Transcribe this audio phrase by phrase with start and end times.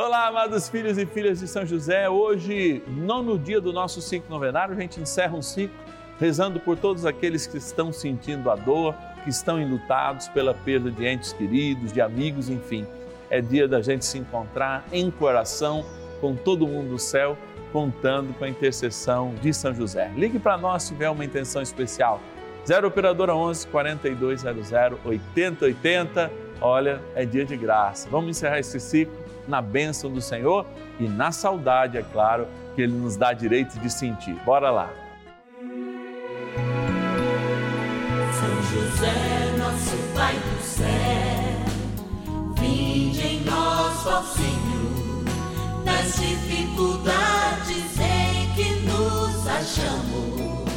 [0.00, 2.08] Olá, amados filhos e filhas de São José.
[2.08, 5.76] Hoje, nono dia do nosso ciclo novenário, a gente encerra um ciclo
[6.20, 11.04] rezando por todos aqueles que estão sentindo a dor, que estão enlutados pela perda de
[11.04, 12.86] entes queridos, de amigos, enfim.
[13.28, 15.84] É dia da gente se encontrar em coração
[16.20, 17.36] com todo mundo do céu,
[17.72, 20.12] contando com a intercessão de São José.
[20.14, 22.20] Ligue para nós se tiver uma intenção especial.
[22.64, 24.70] 0 Operadora 11 4200
[25.04, 26.30] 8080.
[26.60, 28.08] Olha, é dia de graça.
[28.08, 29.17] Vamos encerrar esse ciclo
[29.48, 30.66] na bênção do Senhor
[31.00, 34.34] e na saudade, é claro, que Ele nos dá direito de sentir.
[34.44, 34.90] Bora lá!
[38.32, 40.86] São José, nosso Pai do céu,
[42.60, 45.24] vinde em nós, ó Senhor,
[45.84, 50.68] nas dificuldades em que nos achamos.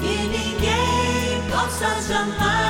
[0.00, 2.69] Que ninguém possa jamais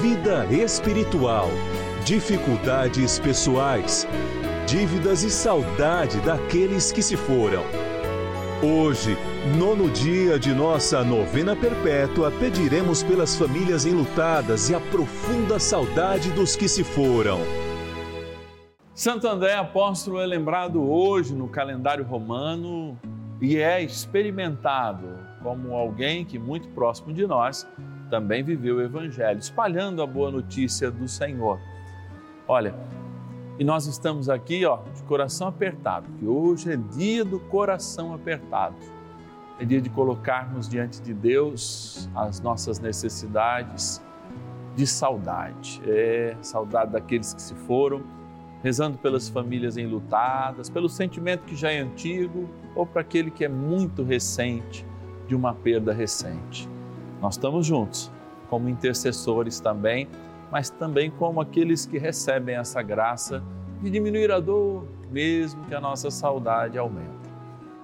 [0.00, 1.48] vida espiritual,
[2.04, 4.06] dificuldades pessoais
[4.66, 7.64] dívidas e saudade daqueles que se foram.
[8.62, 9.16] Hoje,
[9.58, 16.54] nono dia de nossa novena perpétua, pediremos pelas famílias enlutadas e a profunda saudade dos
[16.54, 17.40] que se foram.
[18.94, 22.96] Santo André Apóstolo é lembrado hoje no calendário romano
[23.40, 27.66] e é experimentado como alguém que, muito próximo de nós,
[28.10, 31.60] também viveu o Evangelho, espalhando a boa notícia do Senhor.
[32.46, 32.74] Olha,
[33.58, 38.74] e nós estamos aqui, ó, de coração apertado, que hoje é dia do coração apertado.
[39.60, 44.02] É dia de colocarmos diante de Deus as nossas necessidades
[44.74, 45.80] de saudade.
[45.86, 48.02] É saudade daqueles que se foram,
[48.62, 53.48] rezando pelas famílias enlutadas, pelo sentimento que já é antigo ou para aquele que é
[53.48, 54.86] muito recente,
[55.28, 56.68] de uma perda recente.
[57.20, 58.10] Nós estamos juntos,
[58.48, 60.08] como intercessores também
[60.50, 63.42] mas também como aqueles que recebem essa graça
[63.80, 67.08] de diminuir a dor, mesmo que a nossa saudade aumente.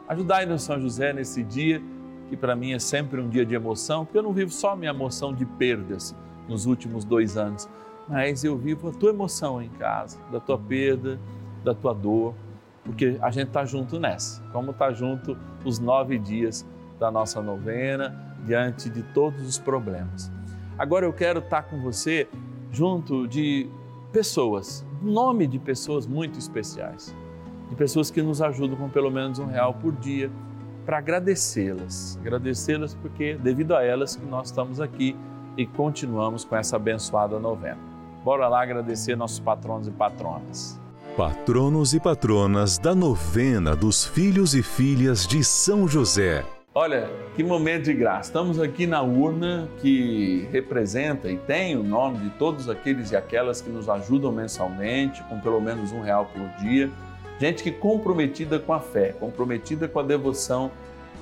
[0.08, 1.80] Ajudai-nos, São José, nesse dia,
[2.28, 4.76] que para mim é sempre um dia de emoção, porque eu não vivo só a
[4.76, 6.14] minha emoção de perdas
[6.48, 7.68] nos últimos dois anos,
[8.08, 11.18] mas eu vivo a tua emoção em casa, da tua perda,
[11.64, 12.34] da tua dor,
[12.84, 16.66] porque a gente está junto nessa, como está junto os nove dias
[17.00, 20.30] da nossa novena, diante de todos os problemas.
[20.78, 22.28] Agora eu quero estar com você
[22.70, 23.68] junto de
[24.12, 27.14] pessoas, nome de pessoas muito especiais,
[27.68, 30.30] de pessoas que nos ajudam com pelo menos um real por dia
[30.84, 35.16] para agradecê-las, agradecê-las porque devido a elas que nós estamos aqui
[35.56, 37.78] e continuamos com essa abençoada novena.
[38.22, 40.80] Bora lá agradecer nossos patronos e patronas.
[41.16, 46.44] Patronos e patronas da novena dos filhos e filhas de São José.
[46.78, 48.28] Olha, que momento de graça.
[48.28, 53.62] Estamos aqui na urna que representa e tem o nome de todos aqueles e aquelas
[53.62, 56.90] que nos ajudam mensalmente, com pelo menos um real por dia.
[57.40, 60.70] Gente que comprometida com a fé, comprometida com a devoção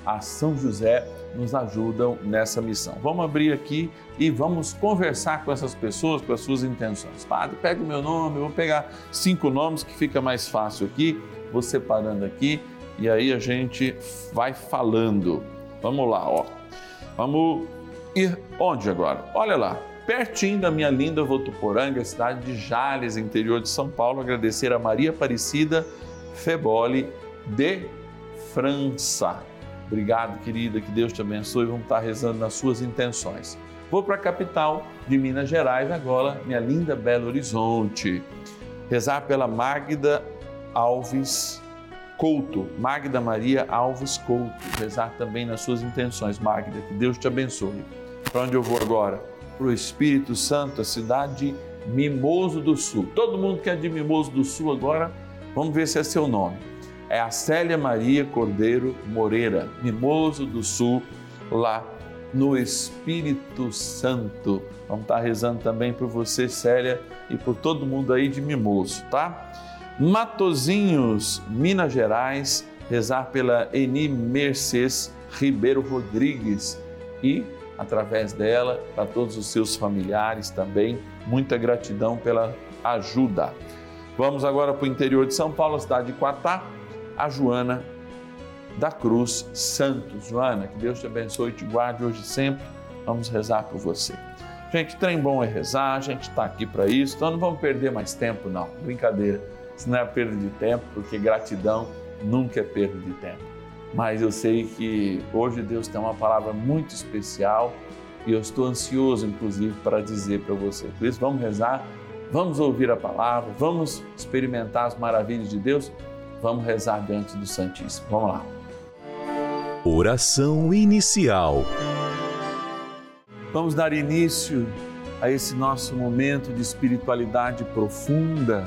[0.04, 1.06] a São José,
[1.36, 2.96] nos ajudam nessa missão.
[3.00, 3.88] Vamos abrir aqui
[4.18, 7.24] e vamos conversar com essas pessoas, com as suas intenções.
[7.24, 11.22] Padre, pega o meu nome, eu vou pegar cinco nomes que fica mais fácil aqui,
[11.52, 12.60] vou separando aqui
[12.98, 13.94] e aí a gente
[14.32, 15.42] vai falando.
[15.82, 16.44] Vamos lá, ó.
[17.16, 17.68] Vamos
[18.14, 19.24] ir onde agora?
[19.34, 24.72] Olha lá, pertinho da minha linda Votuporanga, cidade de Jales, interior de São Paulo, agradecer
[24.72, 25.86] a Maria Aparecida
[26.34, 27.08] Feboli
[27.46, 27.86] de
[28.52, 29.42] França.
[29.86, 31.66] Obrigado, querida, que Deus te abençoe.
[31.66, 33.58] Vamos estar rezando nas suas intenções.
[33.90, 38.22] Vou para a capital de Minas Gerais agora, minha linda Belo Horizonte.
[38.90, 40.24] Rezar pela Magda
[40.72, 41.62] Alves
[42.16, 47.84] Couto, Magda Maria Alves Couto, rezar também nas suas intenções, Magda, que Deus te abençoe.
[48.30, 49.22] Para onde eu vou agora?
[49.58, 51.54] Para o Espírito Santo, a cidade
[51.86, 53.08] Mimoso do Sul.
[53.14, 55.12] Todo mundo que é de Mimoso do Sul agora,
[55.54, 56.56] vamos ver se é seu nome.
[57.08, 61.02] É a Célia Maria Cordeiro Moreira, Mimoso do Sul,
[61.50, 61.84] lá
[62.32, 64.62] no Espírito Santo.
[64.88, 67.00] Vamos estar rezando também por você, Célia,
[67.30, 69.73] e por todo mundo aí de Mimoso, tá?
[69.98, 76.80] Matozinhos, Minas Gerais, rezar pela Eni Mercedes Ribeiro Rodrigues
[77.22, 77.44] e,
[77.78, 83.54] através dela, para todos os seus familiares também, muita gratidão pela ajuda.
[84.18, 86.64] Vamos agora para o interior de São Paulo, cidade de Quatá,
[87.16, 87.84] a Joana
[88.78, 90.26] da Cruz Santos.
[90.26, 92.64] Joana, que Deus te abençoe e te guarde hoje e sempre.
[93.06, 94.14] Vamos rezar por você.
[94.72, 97.92] Gente, trem bom é rezar, a gente está aqui para isso, então não vamos perder
[97.92, 98.68] mais tempo, não.
[98.82, 99.40] Brincadeira,
[99.76, 101.88] isso não é perda de tempo, porque gratidão
[102.22, 103.42] nunca é perda de tempo.
[103.92, 107.72] Mas eu sei que hoje Deus tem uma palavra muito especial
[108.26, 110.88] e eu estou ansioso, inclusive, para dizer para você.
[110.98, 111.84] Por isso, vamos rezar,
[112.32, 115.92] vamos ouvir a palavra, vamos experimentar as maravilhas de Deus,
[116.42, 118.06] vamos rezar diante do Santíssimo.
[118.10, 118.44] Vamos lá.
[119.84, 121.64] Oração inicial.
[123.52, 124.66] Vamos dar início
[125.20, 128.66] a esse nosso momento de espiritualidade profunda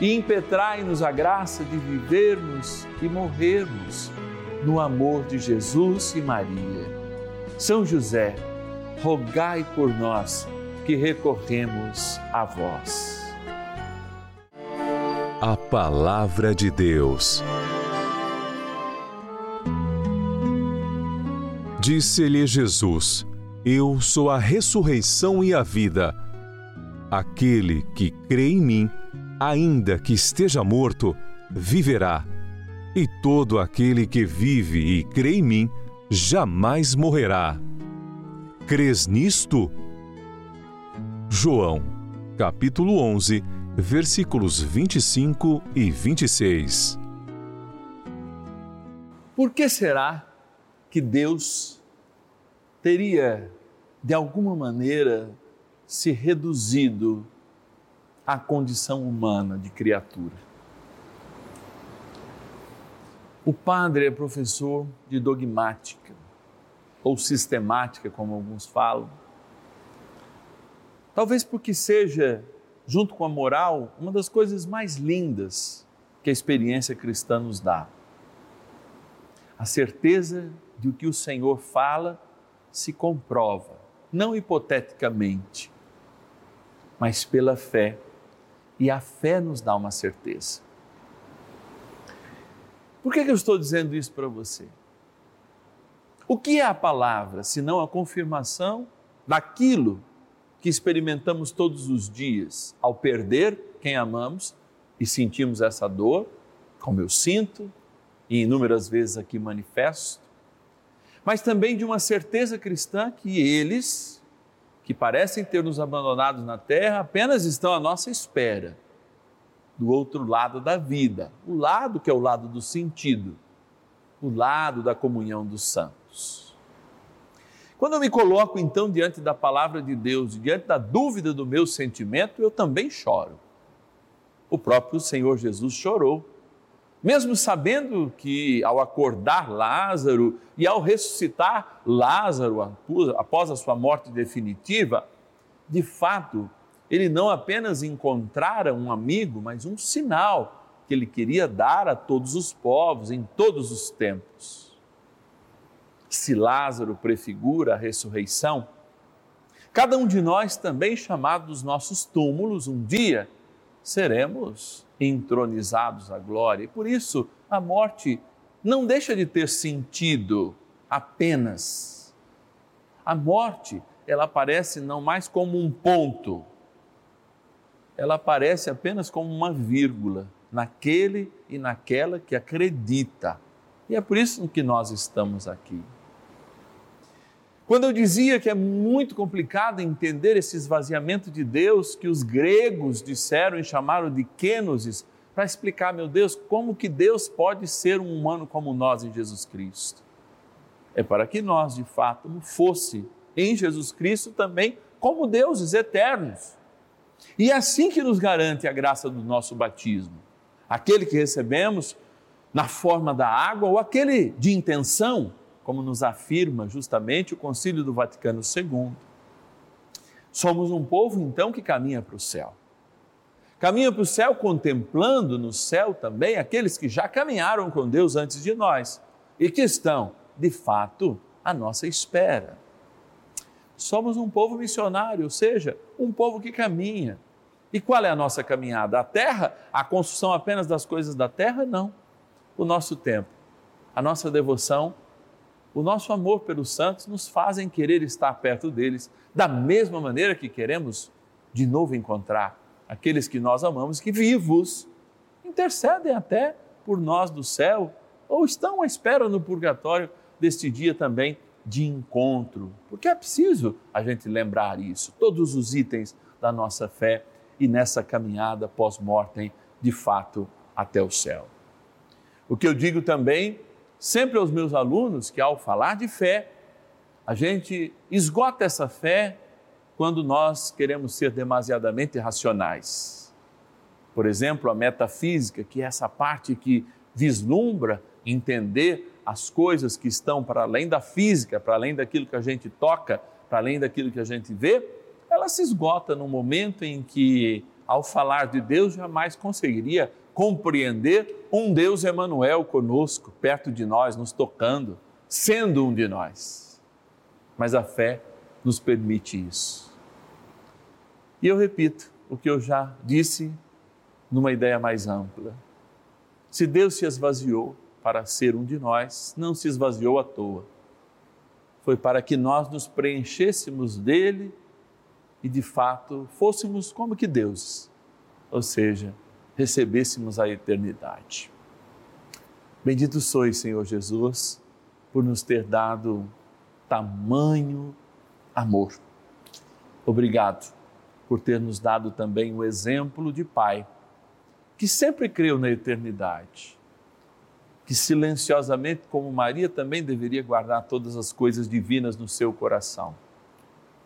[0.00, 4.10] e impetrai-nos a graça de vivermos e morrermos
[4.64, 6.86] no amor de Jesus e Maria.
[7.58, 8.34] São José,
[9.02, 10.46] rogai por nós
[10.84, 13.18] que recorremos a vós.
[15.40, 17.42] A Palavra de Deus.
[21.80, 23.26] Disse-lhe Jesus:
[23.64, 26.14] Eu sou a ressurreição e a vida.
[27.10, 28.90] Aquele que crê em mim,
[29.40, 31.16] ainda que esteja morto,
[31.50, 32.24] viverá.
[32.94, 35.70] E todo aquele que vive e crê em mim,
[36.10, 37.60] jamais morrerá.
[38.66, 39.70] Crês nisto?
[41.30, 41.82] João,
[42.36, 43.42] capítulo 11,
[43.76, 46.98] versículos 25 e 26.
[49.36, 50.26] Por que será
[50.90, 51.80] que Deus
[52.82, 53.50] teria,
[54.02, 55.30] de alguma maneira,
[55.86, 57.24] se reduzido
[58.28, 60.36] à condição humana de criatura.
[63.42, 66.12] O padre é professor de dogmática,
[67.02, 69.08] ou sistemática, como alguns falam.
[71.14, 72.44] Talvez porque seja,
[72.86, 75.86] junto com a moral, uma das coisas mais lindas
[76.22, 77.88] que a experiência cristã nos dá.
[79.58, 82.20] A certeza de que o Senhor fala
[82.70, 83.78] se comprova,
[84.12, 85.72] não hipoteticamente,
[87.00, 87.96] mas pela fé
[88.78, 90.60] e a fé nos dá uma certeza.
[93.02, 94.66] Por que, que eu estou dizendo isso para você?
[96.26, 98.86] O que é a palavra, senão a confirmação
[99.26, 100.02] daquilo
[100.60, 104.54] que experimentamos todos os dias ao perder quem amamos
[104.98, 106.26] e sentimos essa dor,
[106.80, 107.72] como eu sinto
[108.28, 110.20] e inúmeras vezes aqui manifesto,
[111.24, 114.22] mas também de uma certeza cristã que eles,
[114.88, 118.74] que parecem ter nos abandonado na terra, apenas estão à nossa espera,
[119.76, 123.36] do outro lado da vida, o lado que é o lado do sentido,
[124.22, 126.56] o lado da comunhão dos santos.
[127.76, 131.66] Quando eu me coloco então diante da palavra de Deus, diante da dúvida do meu
[131.66, 133.38] sentimento, eu também choro.
[134.48, 136.26] O próprio Senhor Jesus chorou
[137.02, 142.76] mesmo sabendo que ao acordar Lázaro e ao ressuscitar Lázaro
[143.16, 145.06] após a sua morte definitiva,
[145.68, 146.50] de fato,
[146.90, 152.34] ele não apenas encontrara um amigo, mas um sinal que ele queria dar a todos
[152.34, 154.76] os povos em todos os tempos.
[156.08, 158.66] Se Lázaro prefigura a ressurreição,
[159.72, 163.28] cada um de nós também chamado dos nossos túmulos um dia
[163.82, 166.64] seremos entronizados à glória.
[166.64, 168.20] E por isso a morte
[168.62, 170.54] não deixa de ter sentido
[170.88, 172.14] apenas.
[173.04, 176.44] A morte, ela aparece não mais como um ponto,
[177.96, 183.40] ela aparece apenas como uma vírgula naquele e naquela que acredita.
[183.88, 185.82] E é por isso que nós estamos aqui.
[187.68, 193.02] Quando eu dizia que é muito complicado entender esse esvaziamento de Deus que os gregos
[193.02, 198.18] disseram e chamaram de kenosis, para explicar, meu Deus, como que Deus pode ser um
[198.18, 200.02] humano como nós em Jesus Cristo.
[200.94, 203.06] É para que nós, de fato, fosse
[203.36, 206.56] em Jesus Cristo também como deuses eternos.
[207.38, 210.16] E é assim que nos garante a graça do nosso batismo.
[210.66, 211.94] Aquele que recebemos
[212.52, 215.34] na forma da água ou aquele de intenção,
[215.68, 218.90] como nos afirma justamente o Concílio do Vaticano II.
[220.32, 222.54] Somos um povo, então, que caminha para o céu.
[223.58, 228.42] Caminha para o céu contemplando no céu também aqueles que já caminharam com Deus antes
[228.42, 228.98] de nós
[229.38, 232.56] e que estão, de fato, à nossa espera.
[233.76, 237.18] Somos um povo missionário, ou seja, um povo que caminha.
[237.70, 239.00] E qual é a nossa caminhada?
[239.00, 239.54] A terra?
[239.70, 241.66] A construção apenas das coisas da terra?
[241.66, 241.92] Não.
[242.56, 243.28] O nosso tempo,
[243.94, 244.94] a nossa devoção
[245.74, 250.48] o nosso amor pelos santos nos fazem querer estar perto deles, da mesma maneira que
[250.48, 251.12] queremos
[251.52, 254.88] de novo encontrar aqueles que nós amamos, que vivos
[255.44, 257.92] intercedem até por nós do céu
[258.28, 260.08] ou estão à espera no purgatório
[260.40, 262.72] deste dia também de encontro.
[262.88, 267.24] Porque é preciso a gente lembrar isso, todos os itens da nossa fé
[267.60, 271.46] e nessa caminhada pós-mortem, de fato, até o céu.
[272.48, 273.60] O que eu digo também
[273.98, 276.50] sempre aos meus alunos que, ao falar de fé,
[277.26, 279.36] a gente esgota essa fé
[279.96, 283.34] quando nós queremos ser demasiadamente racionais.
[284.14, 290.42] Por exemplo, a metafísica, que é essa parte que vislumbra entender as coisas que estão
[290.42, 294.20] para além da física, para além daquilo que a gente toca, para além daquilo que
[294.20, 294.86] a gente vê,
[295.30, 301.74] ela se esgota no momento em que, ao falar de Deus, jamais conseguiria compreender um
[301.74, 304.96] Deus Emanuel conosco, perto de nós, nos tocando,
[305.28, 306.80] sendo um de nós.
[307.56, 308.22] Mas a fé
[308.64, 309.92] nos permite isso.
[311.42, 313.52] E eu repito o que eu já disse
[314.30, 315.52] numa ideia mais ampla.
[316.48, 320.64] Se Deus se esvaziou para ser um de nós, não se esvaziou à toa.
[321.82, 324.54] Foi para que nós nos preenchêssemos dele
[325.42, 327.90] e de fato fôssemos como que deuses,
[328.52, 329.12] ou seja,
[329.58, 331.50] recebêssemos a eternidade.
[332.84, 334.62] Bendito sois, Senhor Jesus,
[335.12, 336.30] por nos ter dado
[336.88, 337.92] tamanho
[338.54, 338.92] amor.
[340.06, 340.72] Obrigado
[341.28, 343.84] por ter nos dado também o exemplo de Pai,
[344.76, 346.78] que sempre creu na eternidade,
[347.84, 353.12] que silenciosamente, como Maria, também deveria guardar todas as coisas divinas no seu coração.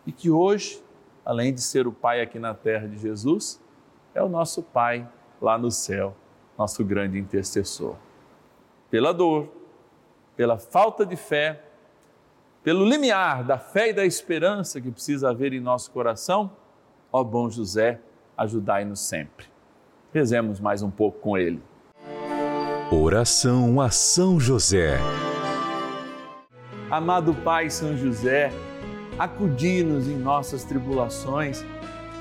[0.03, 0.83] E que hoje,
[1.23, 3.61] além de ser o Pai aqui na terra de Jesus,
[4.15, 5.07] é o nosso Pai
[5.43, 6.15] lá no céu,
[6.57, 7.97] nosso grande intercessor.
[8.89, 9.49] Pela dor,
[10.37, 11.61] pela falta de fé,
[12.63, 16.49] pelo limiar da fé e da esperança que precisa haver em nosso coração,
[17.11, 17.99] ó bom José,
[18.37, 19.47] ajudai-nos sempre.
[20.13, 21.61] Rezemos mais um pouco com ele.
[22.89, 24.97] Oração a São José.
[26.89, 28.49] Amado Pai São José,
[29.19, 31.65] acudi-nos em nossas tribulações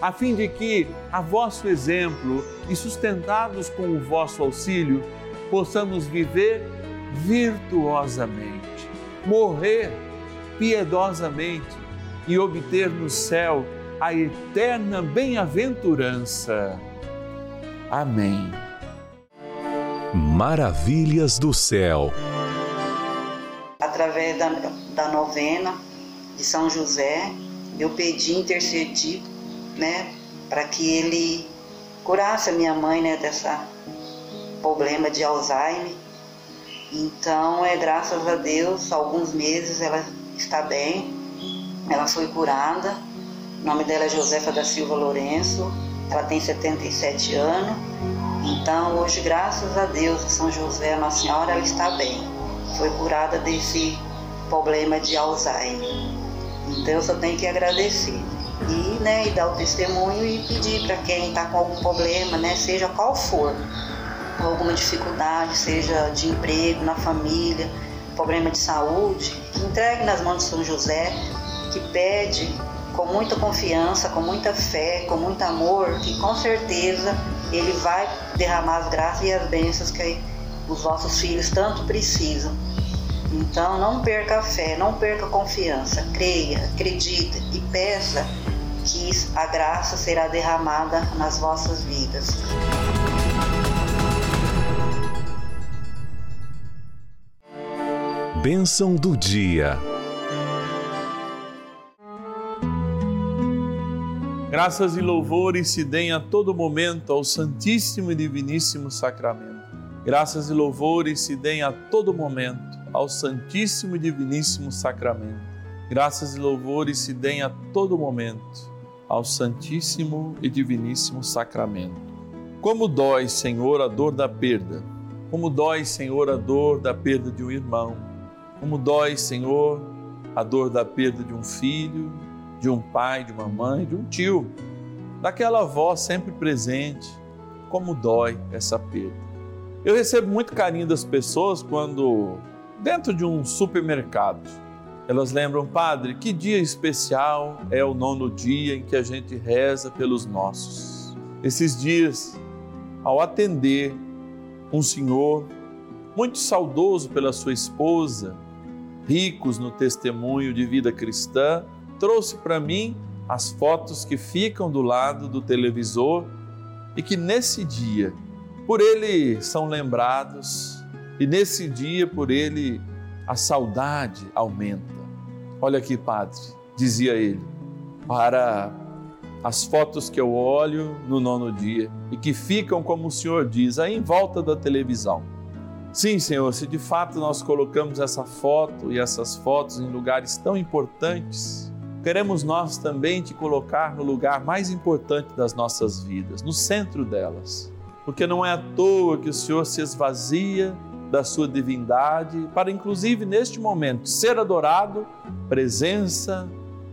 [0.00, 5.02] a fim de que, a vosso exemplo e sustentados com o vosso auxílio,
[5.50, 6.62] possamos viver
[7.12, 8.88] virtuosamente,
[9.24, 9.90] morrer
[10.58, 11.76] piedosamente
[12.26, 13.64] e obter no céu
[14.00, 16.78] a eterna bem-aventurança.
[17.90, 18.50] Amém.
[20.12, 22.12] Maravilhas do céu.
[23.80, 24.48] Através da,
[24.94, 25.74] da novena
[26.36, 27.32] de São José,
[27.78, 29.22] eu pedi, intercedi,
[29.76, 30.14] né,
[30.48, 31.48] para que ele
[32.04, 33.66] curasse a minha mãe, né, dessa
[34.60, 35.94] problema de Alzheimer.
[36.92, 40.04] Então, é graças a Deus, alguns meses ela
[40.36, 41.14] está bem,
[41.88, 42.96] ela foi curada.
[43.62, 45.72] O nome dela é Josefa da Silva Lourenço,
[46.10, 47.76] ela tem 77 anos.
[48.44, 52.22] Então, hoje, graças a Deus, São José, Nossa Senhora, ela está bem.
[52.78, 53.98] Foi curada desse
[54.48, 55.88] problema de Alzheimer.
[56.68, 58.20] Então, eu só tenho que agradecer.
[58.68, 62.56] E, né, e dar o testemunho e pedir para quem está com algum problema, né,
[62.56, 63.54] seja qual for,
[64.40, 67.70] alguma dificuldade, seja de emprego, na família,
[68.14, 71.12] problema de saúde, que entregue nas mãos de São José,
[71.72, 72.48] que pede
[72.94, 77.14] com muita confiança, com muita fé, com muito amor, que com certeza
[77.52, 80.18] ele vai derramar as graças e as bênçãos que
[80.68, 82.56] os vossos filhos tanto precisam.
[83.32, 88.26] Então não perca a fé, não perca a confiança, creia, acredite e peça
[88.86, 92.28] que a graça será derramada nas vossas vidas.
[98.42, 99.76] Bênção do dia.
[104.48, 109.66] Graças e louvores se deem a todo momento ao Santíssimo e Diviníssimo Sacramento.
[110.04, 115.44] Graças e louvores se deem a todo momento ao Santíssimo e Diviníssimo Sacramento.
[115.90, 118.75] Graças e louvores se deem a todo momento
[119.08, 122.00] ao Santíssimo e Diviníssimo Sacramento.
[122.60, 124.82] Como dói, Senhor, a dor da perda.
[125.30, 128.06] Como dói, Senhor, a dor da perda de um irmão
[128.60, 129.80] como dói, Senhor,
[130.34, 132.10] a dor da perda de um filho,
[132.58, 134.50] de um pai, de uma mãe, de um tio,
[135.20, 137.08] daquela avó sempre presente.
[137.68, 139.26] Como dói essa perda.
[139.84, 142.38] Eu recebo muito carinho das pessoas quando,
[142.80, 144.48] dentro de um supermercado,
[145.08, 149.90] elas lembram, Padre, que dia especial é o nono dia em que a gente reza
[149.90, 151.16] pelos nossos.
[151.42, 152.38] Esses dias,
[153.04, 153.94] ao atender
[154.72, 155.46] um senhor
[156.16, 158.36] muito saudoso pela sua esposa,
[159.06, 161.64] ricos no testemunho de vida cristã,
[162.00, 162.96] trouxe para mim
[163.28, 166.24] as fotos que ficam do lado do televisor
[166.96, 168.12] e que nesse dia,
[168.66, 170.84] por ele são lembrados
[171.20, 172.80] e nesse dia, por ele,
[173.26, 174.94] a saudade aumenta.
[175.60, 176.38] Olha aqui, Padre,
[176.76, 177.40] dizia ele,
[178.06, 178.72] para
[179.42, 183.78] as fotos que eu olho no nono dia e que ficam, como o Senhor diz,
[183.78, 185.22] aí em volta da televisão
[185.96, 190.54] Sim, Senhor, se de fato nós colocamos essa foto e essas fotos em lugares tão
[190.54, 197.02] importantes, queremos nós também te colocar no lugar mais importante das nossas vidas, no centro
[197.02, 197.72] delas.
[198.04, 200.76] Porque não é à toa que o Senhor se esvazia
[201.10, 205.06] da sua divindade para, inclusive neste momento, ser adorado,
[205.48, 206.48] presença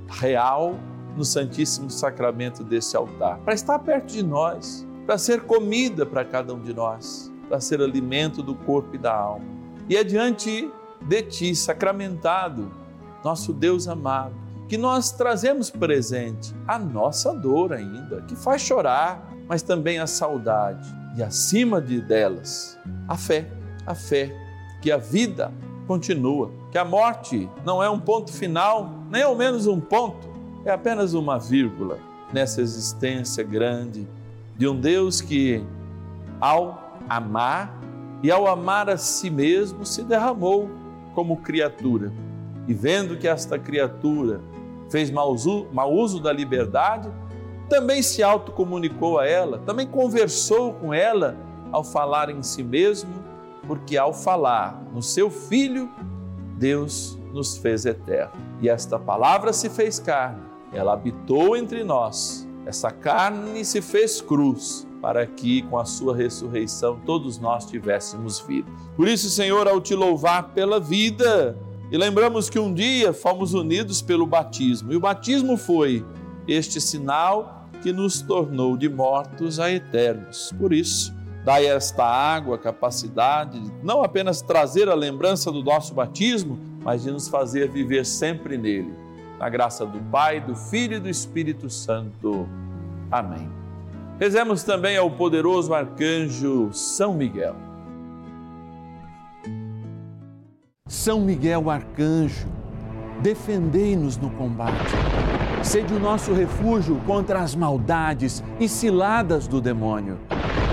[0.08, 0.76] real
[1.15, 6.54] no Santíssimo Sacramento desse altar, para estar perto de nós, para ser comida para cada
[6.54, 9.45] um de nós para ser alimento do corpo e da alma.
[9.88, 10.71] E é diante
[11.02, 12.71] de Ti, sacramentado,
[13.23, 14.34] nosso Deus amado,
[14.67, 20.88] que nós trazemos presente a nossa dor ainda, que faz chorar, mas também a saudade
[21.15, 22.76] e acima de delas,
[23.08, 23.47] a fé,
[23.86, 24.36] a fé
[24.82, 25.52] que a vida
[25.88, 30.28] continua, que a morte não é um ponto final, nem ao menos um ponto,
[30.65, 31.98] é apenas uma vírgula
[32.32, 34.08] nessa existência grande
[34.58, 35.63] de um Deus que,
[36.39, 37.78] ao amar
[38.22, 40.69] e ao amar a si mesmo, se derramou
[41.13, 42.12] como criatura.
[42.67, 44.41] E vendo que esta criatura
[44.89, 47.10] fez mau uso, da liberdade,
[47.69, 51.36] também se autocomunicou a ela, também conversou com ela
[51.72, 53.12] ao falar em si mesmo,
[53.67, 55.89] porque ao falar no seu Filho,
[56.58, 58.34] Deus nos fez eterno.
[58.62, 62.47] E esta palavra se fez carne, ela habitou entre nós.
[62.65, 68.71] Essa carne se fez cruz para que com a sua ressurreição todos nós tivéssemos vida.
[68.95, 71.58] Por isso, Senhor, ao te louvar pela vida,
[71.91, 76.06] e lembramos que um dia fomos unidos pelo batismo, e o batismo foi
[76.47, 80.54] este sinal que nos tornou de mortos a eternos.
[80.58, 81.12] Por isso,
[81.44, 87.04] dai a esta água capacidade de não apenas trazer a lembrança do nosso batismo, mas
[87.04, 88.94] de nos fazer viver sempre nele.
[89.38, 92.48] Na graça do Pai, do Filho e do Espírito Santo.
[93.12, 93.50] Amém.
[94.20, 97.56] Rezemos também ao poderoso arcanjo São Miguel.
[100.88, 102.48] São Miguel arcanjo,
[103.22, 104.94] defendei-nos no combate.
[105.64, 110.20] Sede o nosso refúgio contra as maldades e ciladas do demônio.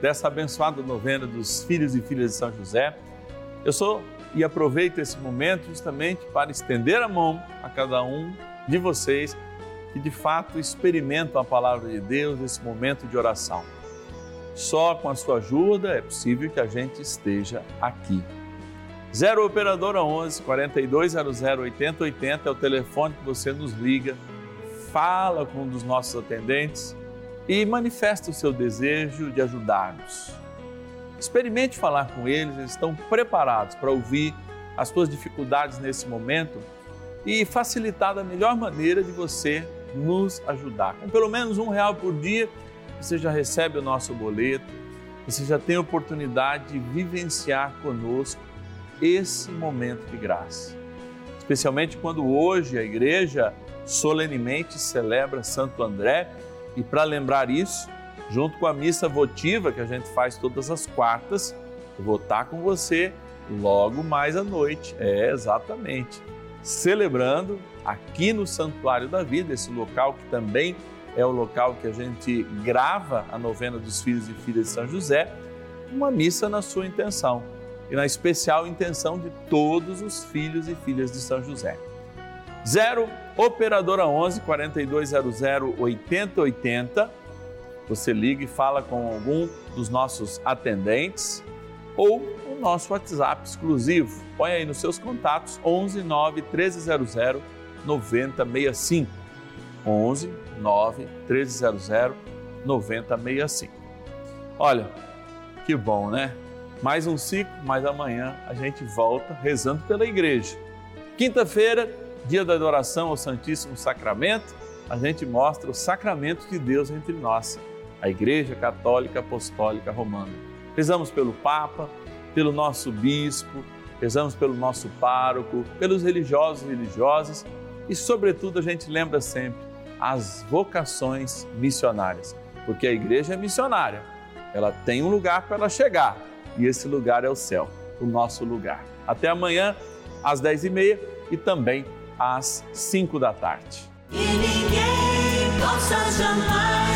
[0.00, 2.96] dessa abençoada novena dos filhos e filhas de São José,
[3.64, 4.02] eu sou
[4.34, 8.32] e aproveito esse momento justamente para estender a mão a cada um
[8.68, 9.36] de vocês
[9.92, 13.64] que de fato experimentam a palavra de Deus nesse momento de oração.
[14.54, 18.22] Só com a sua ajuda é possível que a gente esteja aqui.
[19.14, 24.16] 0 Operadora 11 4200 8080 é o telefone que você nos liga,
[24.92, 26.96] fala com um dos nossos atendentes
[27.50, 30.30] e manifesta o seu desejo de ajudar-nos.
[31.18, 34.32] Experimente falar com eles, eles estão preparados para ouvir
[34.76, 36.60] as suas dificuldades nesse momento
[37.26, 40.94] e facilitar da melhor maneira de você nos ajudar.
[41.00, 42.48] Com pelo menos um real por dia,
[43.00, 44.72] você já recebe o nosso boleto,
[45.26, 48.40] você já tem a oportunidade de vivenciar conosco
[49.02, 50.76] esse momento de graça.
[51.36, 53.52] Especialmente quando hoje a igreja
[53.84, 56.30] solenemente celebra Santo André
[56.80, 57.90] e para lembrar isso,
[58.30, 61.54] junto com a missa votiva que a gente faz todas as quartas,
[61.98, 63.12] eu vou estar com você
[63.50, 64.96] logo mais à noite.
[64.98, 66.22] É exatamente
[66.62, 70.74] celebrando aqui no Santuário da Vida, esse local que também
[71.14, 74.88] é o local que a gente grava a novena dos filhos e filhas de São
[74.88, 75.30] José,
[75.92, 77.42] uma missa na sua intenção
[77.90, 81.76] e na especial intenção de todos os filhos e filhas de São José.
[82.66, 85.42] 0 operadora 11 4200
[85.78, 87.10] 8080.
[87.88, 91.42] Você liga e fala com algum dos nossos atendentes
[91.96, 94.22] ou o nosso WhatsApp exclusivo.
[94.36, 97.42] Põe aí nos seus contatos 11 9 1300
[97.84, 99.10] 9065.
[99.86, 101.88] 11 9 1300
[102.64, 103.72] 9065.
[104.58, 104.90] Olha,
[105.66, 106.34] que bom, né?
[106.82, 110.56] Mais um ciclo, mas amanhã a gente volta rezando pela igreja.
[111.16, 111.90] Quinta-feira,
[112.26, 114.54] dia da adoração ao Santíssimo Sacramento,
[114.88, 117.58] a gente mostra o sacramento de Deus entre nós,
[118.02, 120.32] a Igreja Católica Apostólica Romana.
[120.76, 121.88] Rezamos pelo Papa,
[122.34, 123.64] pelo nosso bispo,
[124.00, 127.46] rezamos pelo nosso pároco, pelos religiosos e religiosas
[127.88, 129.60] e, sobretudo, a gente lembra sempre
[130.00, 134.02] as vocações missionárias, porque a igreja é missionária,
[134.54, 136.16] ela tem um lugar para ela chegar
[136.56, 137.68] e esse lugar é o céu,
[138.00, 138.84] o nosso lugar.
[139.06, 139.76] Até amanhã,
[140.24, 140.98] às 10h30
[141.30, 141.84] e também
[142.20, 143.90] às 5 da tarde.
[144.12, 146.89] E ninguém possa jamais